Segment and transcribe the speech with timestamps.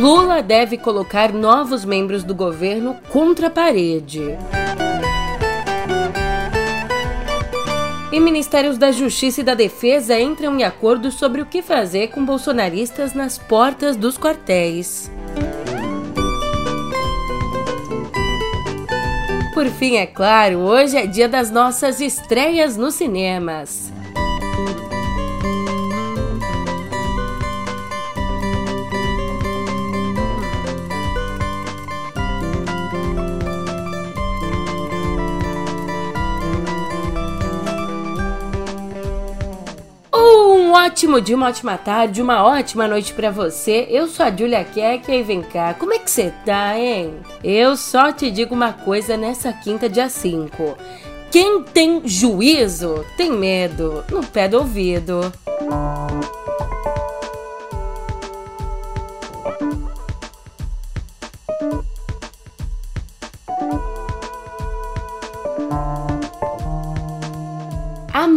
[0.00, 4.34] Lula deve colocar novos membros do governo contra a parede.
[8.10, 12.24] E ministérios da Justiça e da Defesa entram em acordo sobre o que fazer com
[12.24, 15.10] bolsonaristas nas portas dos quartéis.
[19.52, 23.92] Por fim, é claro, hoje é dia das nossas estreias nos cinemas.
[41.00, 43.86] Ótimo dia, uma ótima tarde, uma ótima noite para você.
[43.88, 47.14] Eu sou a Julia Keck e vem cá, como é que você tá, hein?
[47.42, 50.76] Eu só te digo uma coisa nessa quinta, dia 5.
[51.30, 55.32] Quem tem juízo tem medo no pé do ouvido.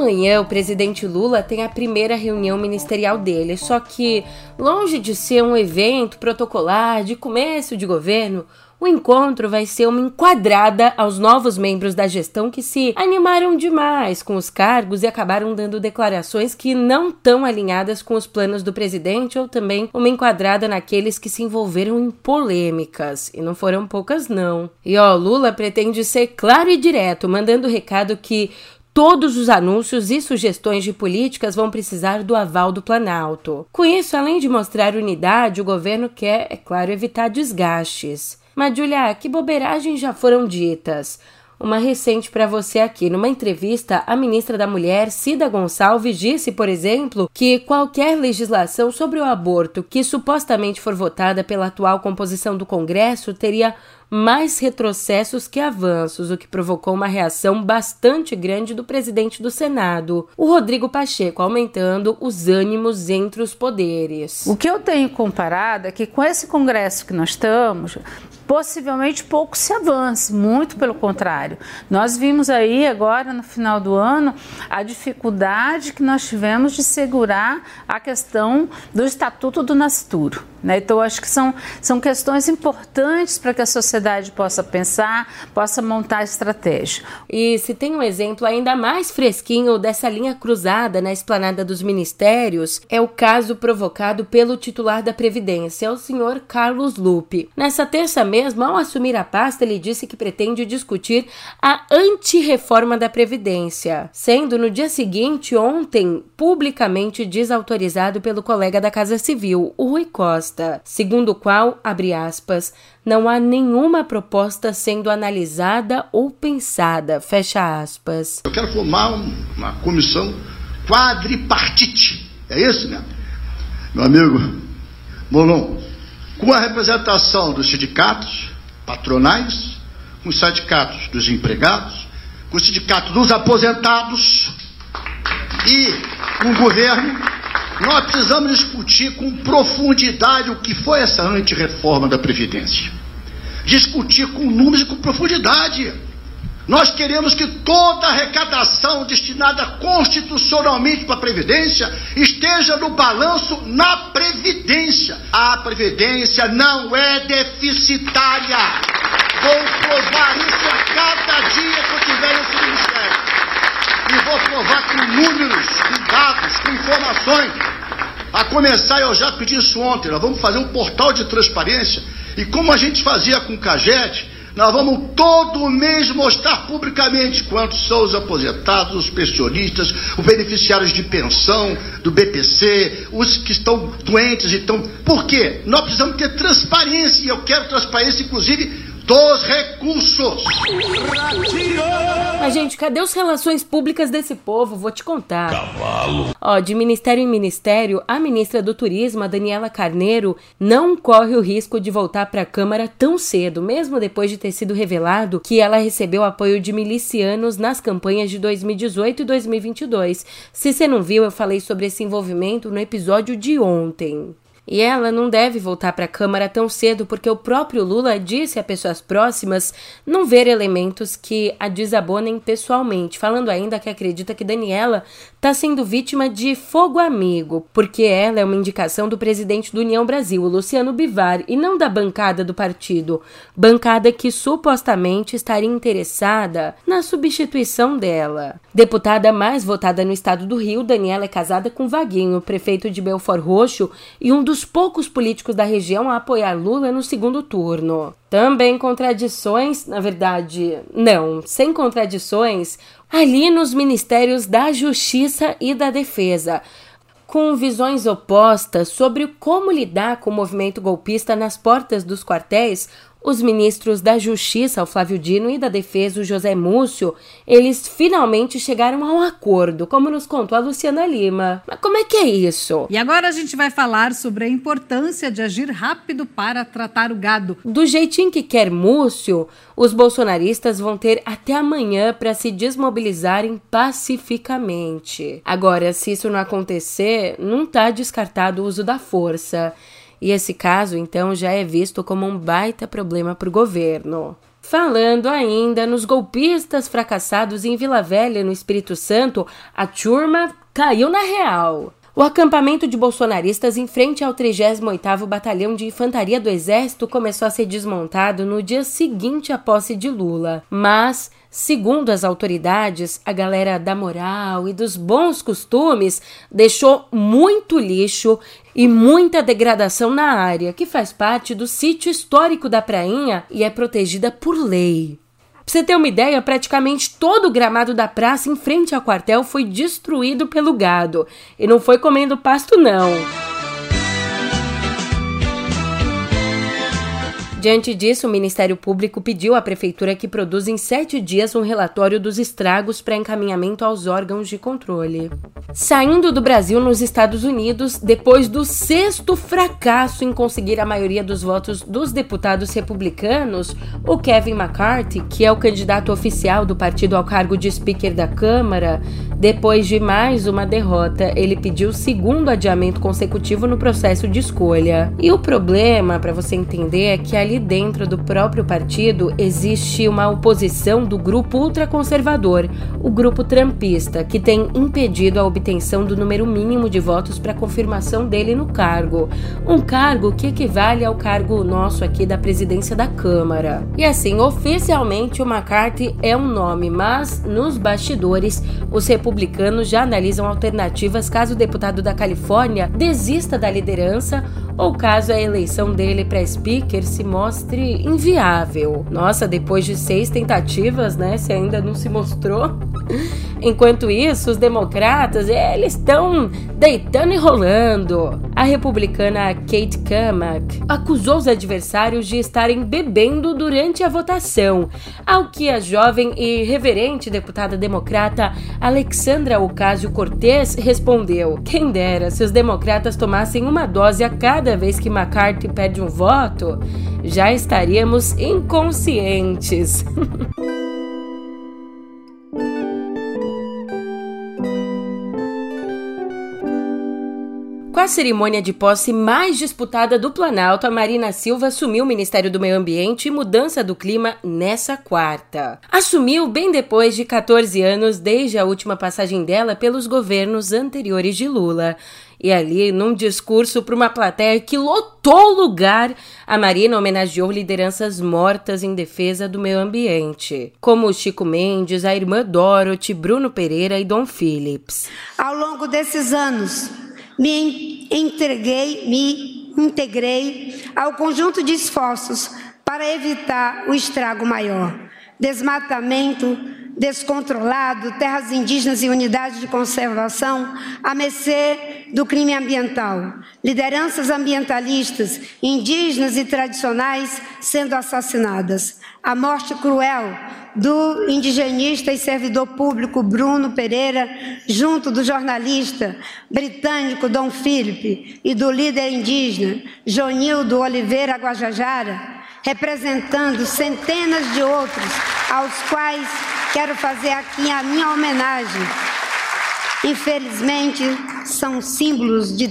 [0.04, 4.22] Amanhã o presidente Lula tem a primeira reunião ministerial dele, só que,
[4.60, 8.46] longe de ser um evento protocolar de começo de governo,
[8.82, 14.22] o encontro vai ser uma enquadrada aos novos membros da gestão que se animaram demais
[14.22, 18.74] com os cargos e acabaram dando declarações que não estão alinhadas com os planos do
[18.74, 23.32] presidente, ou também uma enquadrada naqueles que se envolveram em polêmicas.
[23.34, 24.70] E não foram poucas, não.
[24.86, 28.52] E ó, Lula pretende ser claro e direto, mandando o recado que
[28.94, 33.66] Todos os anúncios e sugestões de políticas vão precisar do aval do Planalto.
[33.72, 38.38] Com isso, além de mostrar unidade, o governo quer, é claro, evitar desgastes.
[38.56, 41.20] Mas, Julia, que bobeiragens já foram ditas?
[41.64, 43.10] Uma recente para você aqui.
[43.10, 49.18] Numa entrevista, a ministra da Mulher, Cida Gonçalves, disse, por exemplo, que qualquer legislação sobre
[49.18, 53.74] o aborto que supostamente for votada pela atual composição do Congresso teria
[54.10, 60.28] mais retrocessos que avanços, o que provocou uma reação bastante grande do presidente do Senado,
[60.36, 64.46] o Rodrigo Pacheco, aumentando os ânimos entre os poderes.
[64.46, 67.98] O que eu tenho comparado é que com esse Congresso que nós estamos,
[68.48, 71.58] possivelmente pouco se avance, muito pelo contrário.
[71.90, 74.34] Nós vimos aí agora no final do ano
[74.70, 80.54] a dificuldade que nós tivemos de segurar a questão do Estatuto do Nascituro.
[80.64, 80.78] Né?
[80.78, 86.24] Então, acho que são, são questões importantes para que a sociedade possa pensar, possa montar
[86.24, 87.04] estratégia.
[87.30, 92.82] E se tem um exemplo ainda mais fresquinho dessa linha cruzada na esplanada dos ministérios,
[92.90, 97.50] é o caso provocado pelo titular da Previdência, o senhor Carlos Lupe.
[97.58, 101.28] Nessa terça mesmo, ao assumir a pasta, ele disse que pretende discutir
[101.62, 109.20] a anti-reforma da Previdência, sendo no dia seguinte, ontem, publicamente desautorizado pelo colega da Casa
[109.20, 112.74] Civil, o Rui Costa segundo o qual, abre aspas,
[113.06, 118.42] não há nenhuma proposta sendo analisada ou pensada, fecha aspas.
[118.46, 119.14] Eu quero formar
[119.58, 120.34] uma comissão
[120.88, 123.04] quadripartite, é isso, né?
[123.94, 124.40] Meu amigo
[125.30, 125.78] Molon,
[126.44, 128.50] com a representação dos sindicatos
[128.86, 129.78] patronais,
[130.22, 132.08] com os sindicatos dos empregados,
[132.50, 134.52] com o sindicato dos aposentados
[135.66, 137.34] e o governo
[137.80, 142.92] nós precisamos discutir com profundidade o que foi essa antirreforma da Previdência.
[143.66, 145.92] Discutir com números e com profundidade.
[146.68, 155.18] Nós queremos que toda arrecadação destinada constitucionalmente para a Previdência esteja no balanço na Previdência.
[155.32, 158.58] A Previdência não é deficitária.
[159.42, 163.24] Vou provar isso a cada dia que eu tiver esse ministério.
[164.14, 167.52] E vou provar com números, com dados, com informações.
[168.32, 172.02] A começar, eu já pedi isso ontem, nós vamos fazer um portal de transparência.
[172.38, 177.88] E como a gente fazia com o CAGED, nós vamos todo mês mostrar publicamente quantos
[177.88, 184.52] são os aposentados, os pensionistas, os beneficiários de pensão, do BPC, os que estão doentes
[184.52, 184.80] e estão.
[185.04, 185.62] Por quê?
[185.66, 190.44] Nós precisamos ter transparência, e eu quero transparência, inclusive, dos recursos.
[192.40, 194.76] Mas, gente, cadê as relações públicas desse povo?
[194.76, 195.50] Vou te contar.
[195.50, 196.36] Cavalo.
[196.42, 201.42] Ó, de ministério em ministério, a ministra do Turismo, a Daniela Carneiro, não corre o
[201.42, 205.60] risco de voltar para a Câmara tão cedo, mesmo depois de ter sido revelado que
[205.60, 210.26] ela recebeu apoio de milicianos nas campanhas de 2018 e 2022.
[210.52, 214.36] Se você não viu, eu falei sobre esse envolvimento no episódio de ontem.
[214.66, 218.58] E ela não deve voltar para a Câmara tão cedo porque o próprio Lula disse
[218.58, 219.74] a pessoas próximas
[220.06, 225.04] não ver elementos que a desabonem pessoalmente, falando ainda que acredita que Daniela
[225.36, 230.06] está sendo vítima de fogo amigo, porque ela é uma indicação do presidente do União
[230.06, 233.22] Brasil, Luciano Bivar, e não da bancada do partido,
[233.56, 238.62] bancada que supostamente estaria interessada na substituição dela.
[238.76, 243.40] Deputada mais votada no estado do Rio, Daniela é casada com Vaguinho, prefeito de Belfort
[243.40, 248.16] Roxo e um dos poucos políticos da região a apoiar Lula no segundo turno.
[248.32, 252.80] Também contradições, na verdade, não, sem contradições,
[253.12, 256.60] ali nos ministérios da Justiça e da Defesa,
[257.28, 262.90] com visões opostas sobre como lidar com o movimento golpista nas portas dos quartéis,
[263.24, 267.16] os ministros da Justiça, o Flávio Dino, e da Defesa, o José Múcio,
[267.48, 271.64] eles finalmente chegaram a um acordo, como nos contou a Luciana Lima.
[271.66, 272.86] Mas como é que é isso?
[272.90, 277.16] E agora a gente vai falar sobre a importância de agir rápido para tratar o
[277.16, 277.58] gado.
[277.64, 285.42] Do jeitinho que quer Múcio, os bolsonaristas vão ter até amanhã para se desmobilizarem pacificamente.
[285.46, 289.74] Agora, se isso não acontecer, não está descartado o uso da força.
[290.24, 294.38] E esse caso, então, já é visto como um baita problema para o governo.
[294.62, 301.20] Falando ainda nos golpistas fracassados em Vila Velha, no Espírito Santo, a turma caiu na
[301.20, 301.94] real.
[302.16, 307.52] O acampamento de bolsonaristas em frente ao 38º Batalhão de Infantaria do Exército começou a
[307.52, 313.78] ser desmontado no dia seguinte à posse de Lula, mas Segundo as autoridades, a galera
[313.78, 316.20] da moral e dos bons costumes
[316.52, 318.40] deixou muito lixo
[318.76, 323.70] e muita degradação na área, que faz parte do sítio histórico da Prainha e é
[323.70, 325.20] protegida por lei.
[325.66, 329.44] Pra você ter uma ideia, praticamente todo o gramado da praça em frente ao quartel
[329.44, 331.26] foi destruído pelo gado.
[331.58, 333.53] E não foi comendo pasto, não.
[337.64, 342.20] Diante disso, o Ministério Público pediu à Prefeitura que produza em sete dias um relatório
[342.20, 345.32] dos estragos para encaminhamento aos órgãos de controle.
[345.74, 351.42] Saindo do Brasil nos Estados Unidos, depois do sexto fracasso em conseguir a maioria dos
[351.42, 353.74] votos dos deputados republicanos,
[354.06, 358.28] o Kevin McCarthy, que é o candidato oficial do partido ao cargo de Speaker da
[358.28, 359.02] Câmara,
[359.44, 365.14] depois de mais uma derrota, ele pediu o segundo adiamento consecutivo no processo de escolha.
[365.20, 370.08] E o problema, para você entender, é que ali ali dentro do próprio partido existe
[370.08, 372.68] uma oposição do grupo ultraconservador,
[373.00, 378.28] o grupo trampista, que tem impedido a obtenção do número mínimo de votos para confirmação
[378.28, 379.30] dele no cargo.
[379.68, 383.88] Um cargo que equivale ao cargo nosso aqui da presidência da Câmara.
[383.98, 390.48] E assim, oficialmente o McCarthy é um nome, mas nos bastidores os republicanos já analisam
[390.48, 394.44] alternativas caso o deputado da Califórnia desista da liderança
[394.78, 399.06] ou caso a eleição dele para speaker se mostre inviável.
[399.10, 401.38] Nossa, depois de seis tentativas, né?
[401.38, 402.72] Se ainda não se mostrou.
[403.62, 408.42] Enquanto isso, os democratas, eles estão deitando e rolando.
[408.56, 414.90] A republicana Kate Kamak acusou os adversários de estarem bebendo durante a votação,
[415.26, 422.52] ao que a jovem e reverente deputada democrata Alexandra Ocasio-Cortez respondeu: Quem dera se os
[422.52, 426.80] democratas tomassem uma dose a cada vez que McCarthy perde um voto,
[427.24, 430.04] já estaríamos inconscientes.
[437.94, 442.50] Com a cerimônia de posse mais disputada do Planalto, a Marina Silva assumiu o Ministério
[442.50, 445.80] do Meio Ambiente e Mudança do Clima nessa quarta.
[445.92, 451.48] Assumiu bem depois de 14 anos desde a última passagem dela pelos governos anteriores de
[451.48, 451.96] Lula.
[452.44, 456.14] E ali, num discurso para uma plateia que lotou o lugar,
[456.46, 462.44] a Marina homenageou lideranças mortas em defesa do meio ambiente, como Chico Mendes, a irmã
[462.44, 465.08] Dorothy, Bruno Pereira e Dom Phillips.
[465.38, 466.92] Ao longo desses anos,
[467.40, 472.52] me entreguei, me integrei ao conjunto de esforços
[472.84, 474.94] para evitar o estrago maior.
[475.40, 476.58] Desmatamento
[476.98, 483.34] descontrolado, terras indígenas e unidades de conservação a mercê do crime ambiental.
[483.64, 489.00] Lideranças ambientalistas, indígenas e tradicionais sendo assassinadas.
[489.22, 490.38] A morte cruel
[490.76, 494.28] do indigenista e servidor público Bruno Pereira,
[494.68, 496.16] junto do jornalista
[496.50, 505.12] britânico Dom Philip e do líder indígena Jonildo Oliveira Guajajara, representando centenas de outros,
[505.52, 506.28] aos quais
[506.74, 508.82] quero fazer aqui a minha homenagem.
[510.04, 511.04] Infelizmente,
[511.46, 512.66] são símbolos de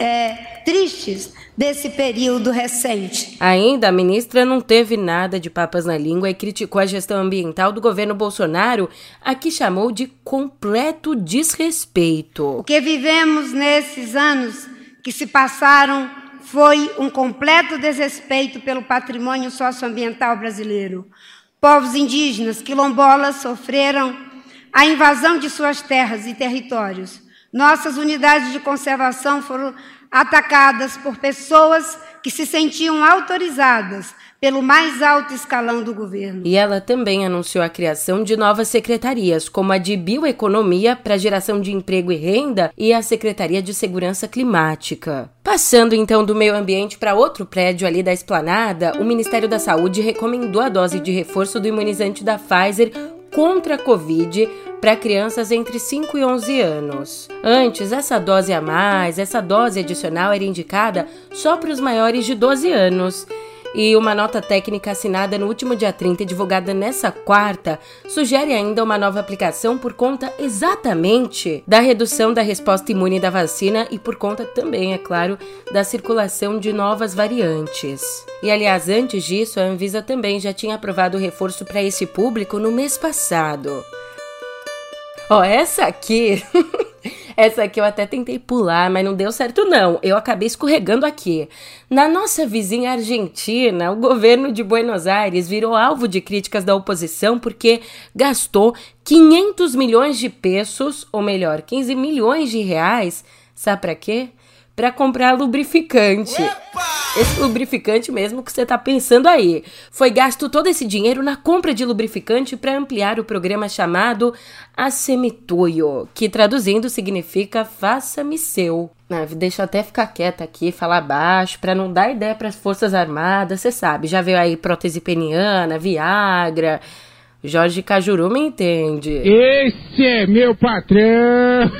[0.00, 3.36] é, tristes desse período recente.
[3.40, 7.72] Ainda, a ministra não teve nada de papas na língua e criticou a gestão ambiental
[7.72, 8.88] do governo Bolsonaro,
[9.20, 12.60] a que chamou de completo desrespeito.
[12.60, 14.68] O que vivemos nesses anos
[15.02, 16.08] que se passaram
[16.42, 21.06] foi um completo desrespeito pelo patrimônio socioambiental brasileiro.
[21.60, 24.16] Povos indígenas, quilombolas, sofreram
[24.72, 27.20] a invasão de suas terras e territórios.
[27.52, 29.74] Nossas unidades de conservação foram
[30.10, 36.42] atacadas por pessoas que se sentiam autorizadas pelo mais alto escalão do governo.
[36.44, 41.60] E ela também anunciou a criação de novas secretarias, como a de Bioeconomia para geração
[41.60, 45.28] de emprego e renda e a Secretaria de Segurança Climática.
[45.42, 50.00] Passando então do meio ambiente para outro prédio ali da esplanada, o Ministério da Saúde
[50.00, 52.92] recomendou a dose de reforço do imunizante da Pfizer
[53.34, 54.48] contra a Covid
[54.80, 57.28] para crianças entre 5 e 11 anos.
[57.42, 62.34] Antes, essa dose a mais, essa dose adicional era indicada só para os maiores de
[62.34, 63.26] 12 anos.
[63.74, 68.82] E uma nota técnica assinada no último dia 30 e divulgada nessa quarta sugere ainda
[68.82, 74.16] uma nova aplicação por conta exatamente da redução da resposta imune da vacina e por
[74.16, 75.38] conta também, é claro,
[75.70, 78.02] da circulação de novas variantes.
[78.42, 82.58] E aliás, antes disso, a Anvisa também já tinha aprovado o reforço para esse público
[82.58, 83.84] no mês passado.
[85.30, 86.42] Ó, essa aqui.
[87.36, 89.98] essa aqui eu até tentei pular, mas não deu certo, não.
[90.02, 91.48] Eu acabei escorregando aqui.
[91.90, 97.38] Na nossa vizinha Argentina, o governo de Buenos Aires virou alvo de críticas da oposição
[97.38, 97.82] porque
[98.16, 103.22] gastou 500 milhões de pesos, ou melhor, 15 milhões de reais.
[103.54, 104.30] Sabe para quê?
[104.78, 106.40] Para comprar lubrificante.
[106.40, 106.98] Epa!
[107.16, 109.64] esse lubrificante mesmo que você está pensando aí.
[109.90, 114.32] Foi gasto todo esse dinheiro na compra de lubrificante para ampliar o programa chamado
[114.76, 118.88] Assemituyo, que traduzindo significa faça-me seu.
[119.10, 122.54] Ah, deixa eu até ficar quieta aqui, falar baixo, para não dar ideia para as
[122.54, 126.80] Forças Armadas, você sabe, já veio aí prótese peniana, Viagra,
[127.42, 129.12] Jorge Cajuru me entende.
[129.12, 131.70] Esse é meu patrão!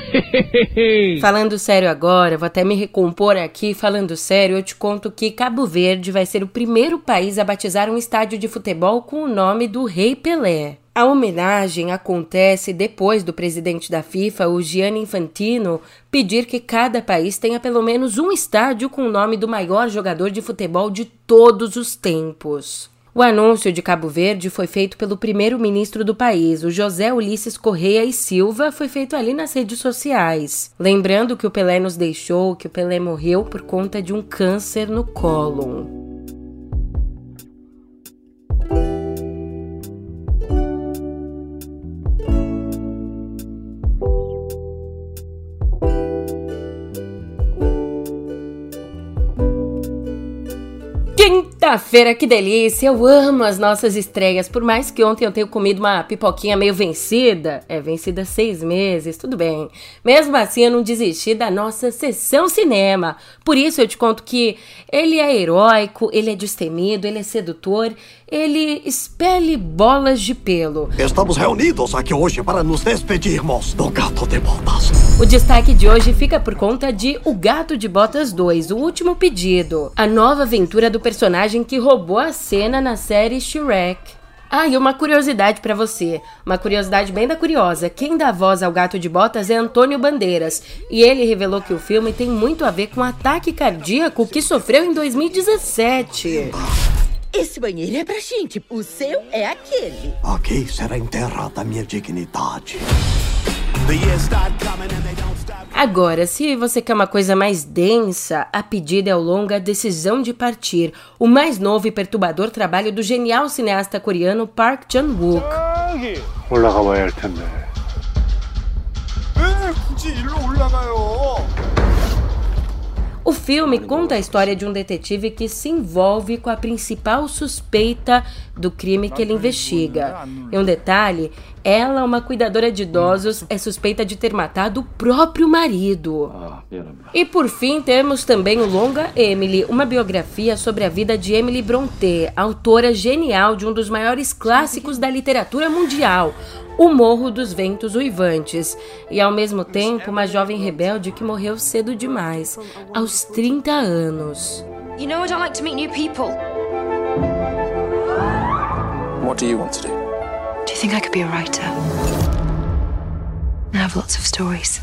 [1.19, 3.73] falando sério agora, vou até me recompor aqui.
[3.73, 7.89] Falando sério, eu te conto que Cabo Verde vai ser o primeiro país a batizar
[7.89, 10.77] um estádio de futebol com o nome do Rei Pelé.
[10.95, 17.37] A homenagem acontece depois do presidente da FIFA, o Gianni Infantino, pedir que cada país
[17.37, 21.75] tenha pelo menos um estádio com o nome do maior jogador de futebol de todos
[21.75, 22.89] os tempos.
[23.19, 28.05] O anúncio de Cabo Verde foi feito pelo primeiro-ministro do país, o José Ulisses Correia
[28.05, 30.73] e Silva, foi feito ali nas redes sociais.
[30.79, 34.87] Lembrando que o Pelé nos deixou, que o Pelé morreu por conta de um câncer
[34.87, 36.08] no cólon.
[51.69, 52.87] Quinta-feira, que delícia!
[52.87, 54.49] Eu amo as nossas estreias.
[54.49, 59.17] Por mais que ontem eu tenha comido uma pipoquinha meio vencida, é vencida seis meses,
[59.17, 59.69] tudo bem.
[60.03, 63.17] Mesmo assim, eu não desisti da nossa sessão cinema.
[63.45, 64.57] Por isso eu te conto que
[64.91, 67.93] ele é heróico, ele é destemido, ele é sedutor,
[68.27, 70.89] ele expele bolas de pelo.
[70.97, 75.08] Estamos reunidos aqui hoje para nos despedirmos do Gato de Botas.
[75.19, 79.17] O destaque de hoje fica por conta de O Gato de Botas 2, O Último
[79.17, 84.13] Pedido, a nova aventura do personagem que roubou a cena na série Shrek.
[84.49, 87.89] Ah, e uma curiosidade para você, uma curiosidade bem da curiosa.
[87.89, 91.79] Quem dá voz ao Gato de Botas é Antônio Bandeiras, e ele revelou que o
[91.79, 96.51] filme tem muito a ver com o ataque cardíaco que sofreu em 2017.
[97.33, 100.13] Esse banheiro é pra gente, o seu é aquele.
[100.23, 102.79] Aqui será enterrada a minha dignidade.
[105.73, 110.33] Agora, se você quer uma coisa mais densa, a pedida é o longa Decisão de
[110.33, 115.45] Partir, o mais novo e perturbador trabalho do genial cineasta coreano Park Chan-wook.
[123.29, 128.25] O filme conta a história de um detetive que se envolve com a principal suspeita
[128.57, 130.27] do crime que ele investiga.
[130.51, 131.31] E um detalhe:
[131.63, 136.31] ela, uma cuidadora de idosos, é suspeita de ter matado o próprio marido.
[137.13, 141.61] E por fim, temos também o longa Emily, uma biografia sobre a vida de Emily
[141.61, 146.33] Brontë, autora genial de um dos maiores clássicos da literatura mundial,
[146.77, 148.77] o Morro dos Ventos Uivantes,
[149.11, 152.57] e ao mesmo tempo uma jovem rebelde que morreu cedo demais,
[152.93, 154.65] aos 30 anos.
[154.97, 156.33] You know I don't like to meet new people.
[159.25, 159.98] What do you want to do?
[160.69, 161.63] Do you think I could be a writer?
[163.73, 164.79] I have lots of stories.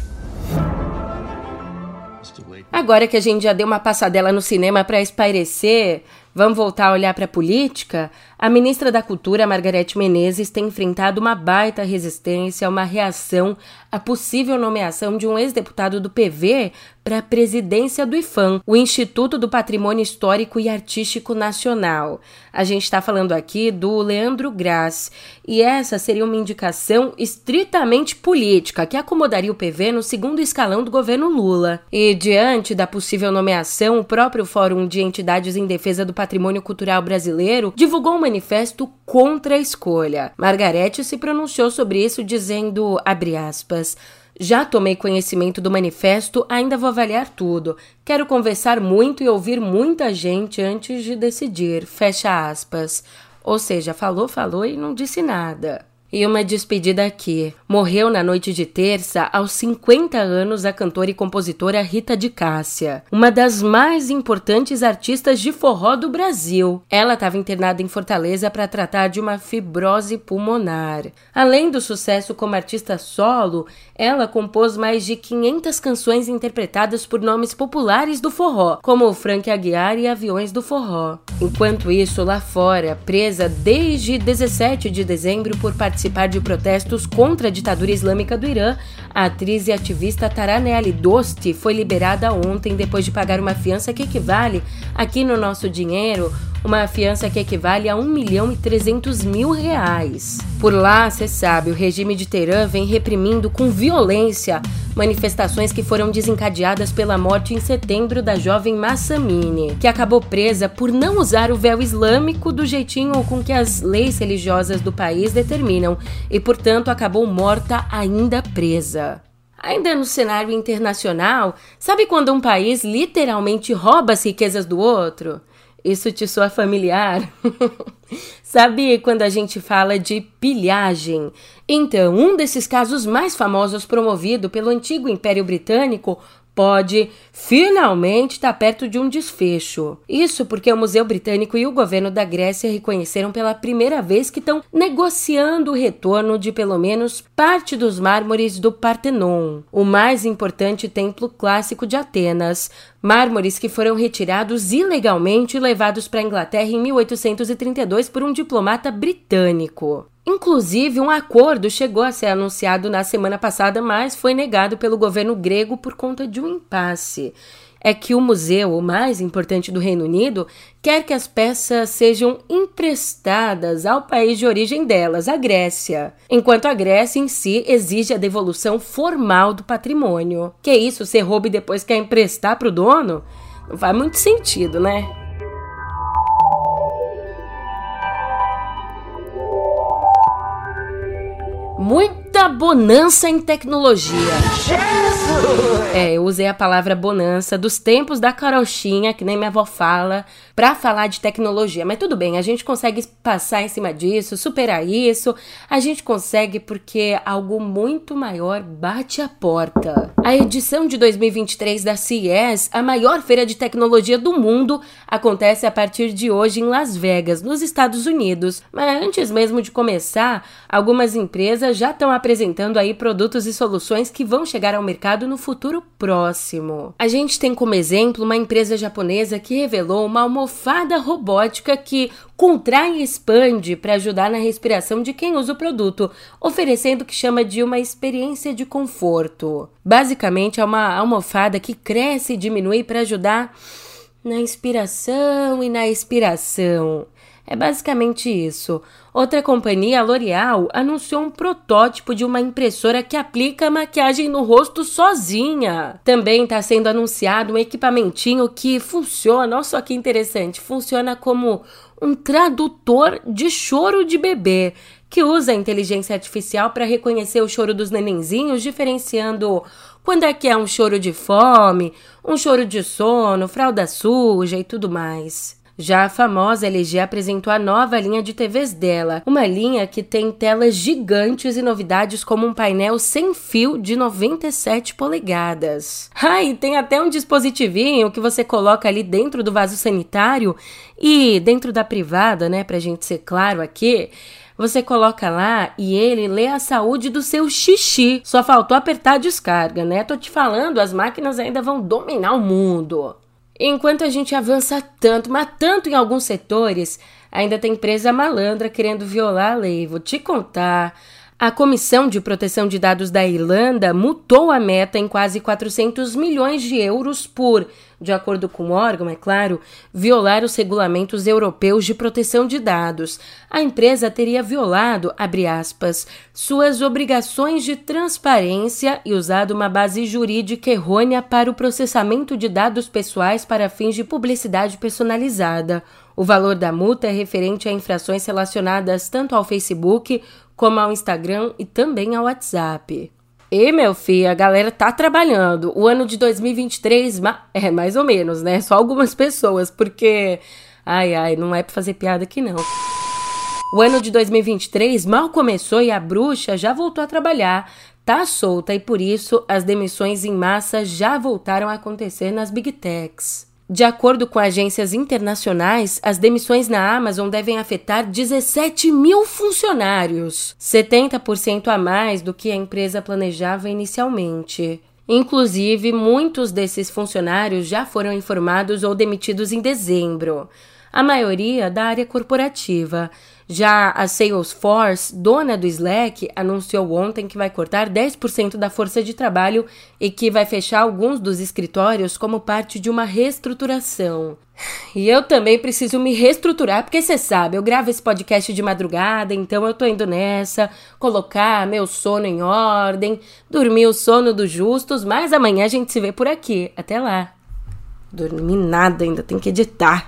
[2.73, 6.03] Agora que a gente já deu uma passadela no cinema para espairecer,
[6.37, 8.11] Vamos voltar a olhar para a política?
[8.39, 13.57] A ministra da Cultura, Margarete Menezes, tem enfrentado uma baita resistência, uma reação
[13.91, 19.39] à possível nomeação de um ex-deputado do PV para a presidência do IFAM, o Instituto
[19.39, 22.21] do Patrimônio Histórico e Artístico Nacional.
[22.53, 25.11] A gente está falando aqui do Leandro Graz,
[25.47, 30.91] e essa seria uma indicação estritamente política, que acomodaria o PV no segundo escalão do
[30.91, 31.81] governo Lula.
[31.93, 36.26] E diante da possível nomeação, o próprio Fórum de Entidades em Defesa do Patrimônio
[36.63, 40.33] Cultural Brasileiro divulgou um manifesto contra a escolha.
[40.37, 43.97] Margarete se pronunciou sobre isso dizendo, abre aspas,
[44.39, 47.77] já tomei conhecimento do manifesto, ainda vou avaliar tudo.
[48.05, 51.87] Quero conversar muito e ouvir muita gente antes de decidir.
[51.87, 53.03] Fecha aspas.
[53.43, 55.87] Ou seja, falou, falou e não disse nada.
[56.13, 57.53] E uma despedida aqui.
[57.69, 63.03] Morreu na noite de terça, aos 50 anos, a cantora e compositora Rita de Cássia,
[63.11, 66.81] uma das mais importantes artistas de forró do Brasil.
[66.89, 71.07] Ela estava internada em Fortaleza para tratar de uma fibrose pulmonar.
[71.35, 77.53] Além do sucesso como artista solo, ela compôs mais de 500 canções interpretadas por nomes
[77.53, 81.19] populares do forró, como Frank Aguiar e Aviões do Forró.
[81.41, 87.49] Enquanto isso, lá fora, presa desde 17 de dezembro por participar participar de protestos contra
[87.49, 88.77] a ditadura islâmica do Irã,
[89.15, 93.95] a atriz e ativista Taraneh Ali Dosti foi liberada ontem depois de pagar uma fiança
[93.95, 94.63] que equivale,
[94.95, 96.31] aqui no nosso dinheiro,
[96.67, 100.39] uma fiança que equivale a 1 milhão e 300 mil reais.
[100.59, 104.61] Por lá, você sabe, o regime de Teherã vem reprimindo com violência
[104.97, 110.91] manifestações que foram desencadeadas pela morte em setembro da jovem Massamine, que acabou presa por
[110.91, 115.97] não usar o véu islâmico do jeitinho com que as leis religiosas do país determinam
[116.29, 119.23] e, portanto, acabou morta ainda presa.
[119.57, 125.41] Ainda no cenário internacional, sabe quando um país literalmente rouba as riquezas do outro?
[125.87, 127.33] Isso te soa familiar?
[128.43, 131.31] Sabe quando a gente fala de pilhagem?
[131.69, 136.19] Então, um desses casos mais famosos promovido pelo antigo Império Britânico
[136.57, 139.99] pode finalmente estar perto de um desfecho.
[140.09, 144.39] Isso porque o Museu Britânico e o governo da Grécia reconheceram pela primeira vez que
[144.39, 150.89] estão negociando o retorno de pelo menos parte dos mármores do Partenon, o mais importante
[150.89, 152.71] templo clássico de Atenas.
[153.03, 158.91] Mármores que foram retirados ilegalmente e levados para a Inglaterra em 1832 por um diplomata
[158.91, 160.07] britânico.
[160.29, 165.37] Inclusive, um acordo chegou a ser anunciado na semana passada, mas foi negado pelo governo
[165.37, 167.33] grego por conta de um impasse.
[167.81, 170.49] É que o museu, o mais importante do Reino Unido,
[170.83, 176.75] quer que as peças sejam emprestadas ao país de origem delas, a Grécia, enquanto a
[176.75, 180.53] Grécia em si exige a devolução formal do patrimônio.
[180.61, 183.23] Que isso, você rouba e depois quer emprestar para o dono?
[183.69, 185.26] Não faz muito sentido, né?
[191.79, 194.15] muy muita bonança em tecnologia.
[194.67, 195.95] Jesus!
[195.95, 200.27] É, eu usei a palavra bonança dos tempos da carochinha, que nem minha avó fala,
[200.55, 201.87] para falar de tecnologia.
[201.87, 205.35] Mas tudo bem, a gente consegue passar em cima disso, superar isso.
[205.71, 210.13] A gente consegue porque algo muito maior bate a porta.
[210.23, 215.71] A edição de 2023 da CES, a maior feira de tecnologia do mundo, acontece a
[215.71, 218.63] partir de hoje em Las Vegas, nos Estados Unidos.
[218.71, 222.26] Mas antes mesmo de começar, algumas empresas já estão apresentando
[222.79, 226.95] aí produtos e soluções que vão chegar ao mercado no futuro próximo.
[226.99, 232.99] A gente tem como exemplo uma empresa japonesa que revelou uma almofada robótica que contrai
[232.99, 236.11] e expande para ajudar na respiração de quem usa o produto,
[236.41, 239.69] oferecendo o que chama de uma experiência de conforto.
[239.85, 243.57] Basicamente, é uma almofada que cresce e diminui para ajudar
[244.23, 247.07] na inspiração e na expiração.
[247.47, 248.83] É basicamente isso.
[249.15, 254.83] Outra companhia, a L'Oréal, anunciou um protótipo de uma impressora que aplica maquiagem no rosto
[254.83, 256.01] sozinha.
[256.03, 261.63] Também está sendo anunciado um equipamentinho que funciona, olha só que interessante, funciona como
[262.03, 264.75] um tradutor de choro de bebê,
[265.09, 269.63] que usa a inteligência artificial para reconhecer o choro dos nenenzinhos, diferenciando
[270.03, 271.93] quando é que é um choro de fome,
[272.25, 275.57] um choro de sono, fralda suja e tudo mais.
[275.79, 280.33] Já a famosa LG apresentou a nova linha de TVs dela, uma linha que tem
[280.33, 286.11] telas gigantes e novidades como um painel sem fio de 97 polegadas.
[286.15, 290.57] Ah, e tem até um dispositivinho que você coloca ali dentro do vaso sanitário
[290.99, 294.11] e dentro da privada, né, pra gente ser claro aqui,
[294.59, 298.23] Você coloca lá e ele lê a saúde do seu xixi.
[298.25, 300.03] Só faltou apertar a descarga, né?
[300.03, 303.15] Tô te falando, as máquinas ainda vão dominar o mundo.
[303.59, 307.01] Enquanto a gente avança tanto, mas tanto em alguns setores,
[307.33, 309.87] ainda tem empresa malandra querendo violar a lei.
[309.87, 310.95] Vou te contar.
[311.39, 316.63] A Comissão de Proteção de Dados da Irlanda mutou a meta em quase 400 milhões
[316.63, 317.69] de euros por,
[318.01, 319.61] de acordo com o órgão, é claro,
[319.93, 323.21] violar os regulamentos europeus de proteção de dados.
[323.51, 330.71] A empresa teria violado, abre aspas, suas obrigações de transparência e usado uma base jurídica
[330.71, 335.83] errônea para o processamento de dados pessoais para fins de publicidade personalizada.
[336.17, 340.23] O valor da multa é referente a infrações relacionadas tanto ao Facebook
[340.57, 343.13] como ao Instagram e também ao WhatsApp.
[343.51, 345.73] E, meu filho, a galera tá trabalhando.
[345.77, 347.21] O ano de 2023
[347.55, 348.61] é mais ou menos, né?
[348.61, 350.41] Só algumas pessoas, porque.
[350.85, 352.57] Ai, ai, não é pra fazer piada aqui não.
[353.75, 357.71] O ano de 2023 mal começou e a bruxa já voltou a trabalhar.
[358.05, 362.71] Tá solta e por isso as demissões em massa já voltaram a acontecer nas Big
[362.73, 363.47] Techs.
[363.69, 371.67] De acordo com agências internacionais, as demissões na Amazon devem afetar 17 mil funcionários, 70%
[371.67, 374.81] a mais do que a empresa planejava inicialmente.
[375.09, 380.49] Inclusive, muitos desses funcionários já foram informados ou demitidos em dezembro,
[380.93, 383.11] a maioria da área corporativa.
[383.49, 389.15] Já a Salesforce, dona do Slack, anunciou ontem que vai cortar 10% da força de
[389.15, 389.67] trabalho
[390.01, 394.37] e que vai fechar alguns dos escritórios como parte de uma reestruturação.
[394.95, 399.35] E eu também preciso me reestruturar, porque você sabe, eu gravo esse podcast de madrugada,
[399.35, 405.05] então eu tô indo nessa, colocar meu sono em ordem, dormir o sono dos justos,
[405.05, 406.73] mas amanhã a gente se vê por aqui.
[406.77, 407.33] Até lá.
[408.11, 410.07] Dormi nada, ainda tem que editar.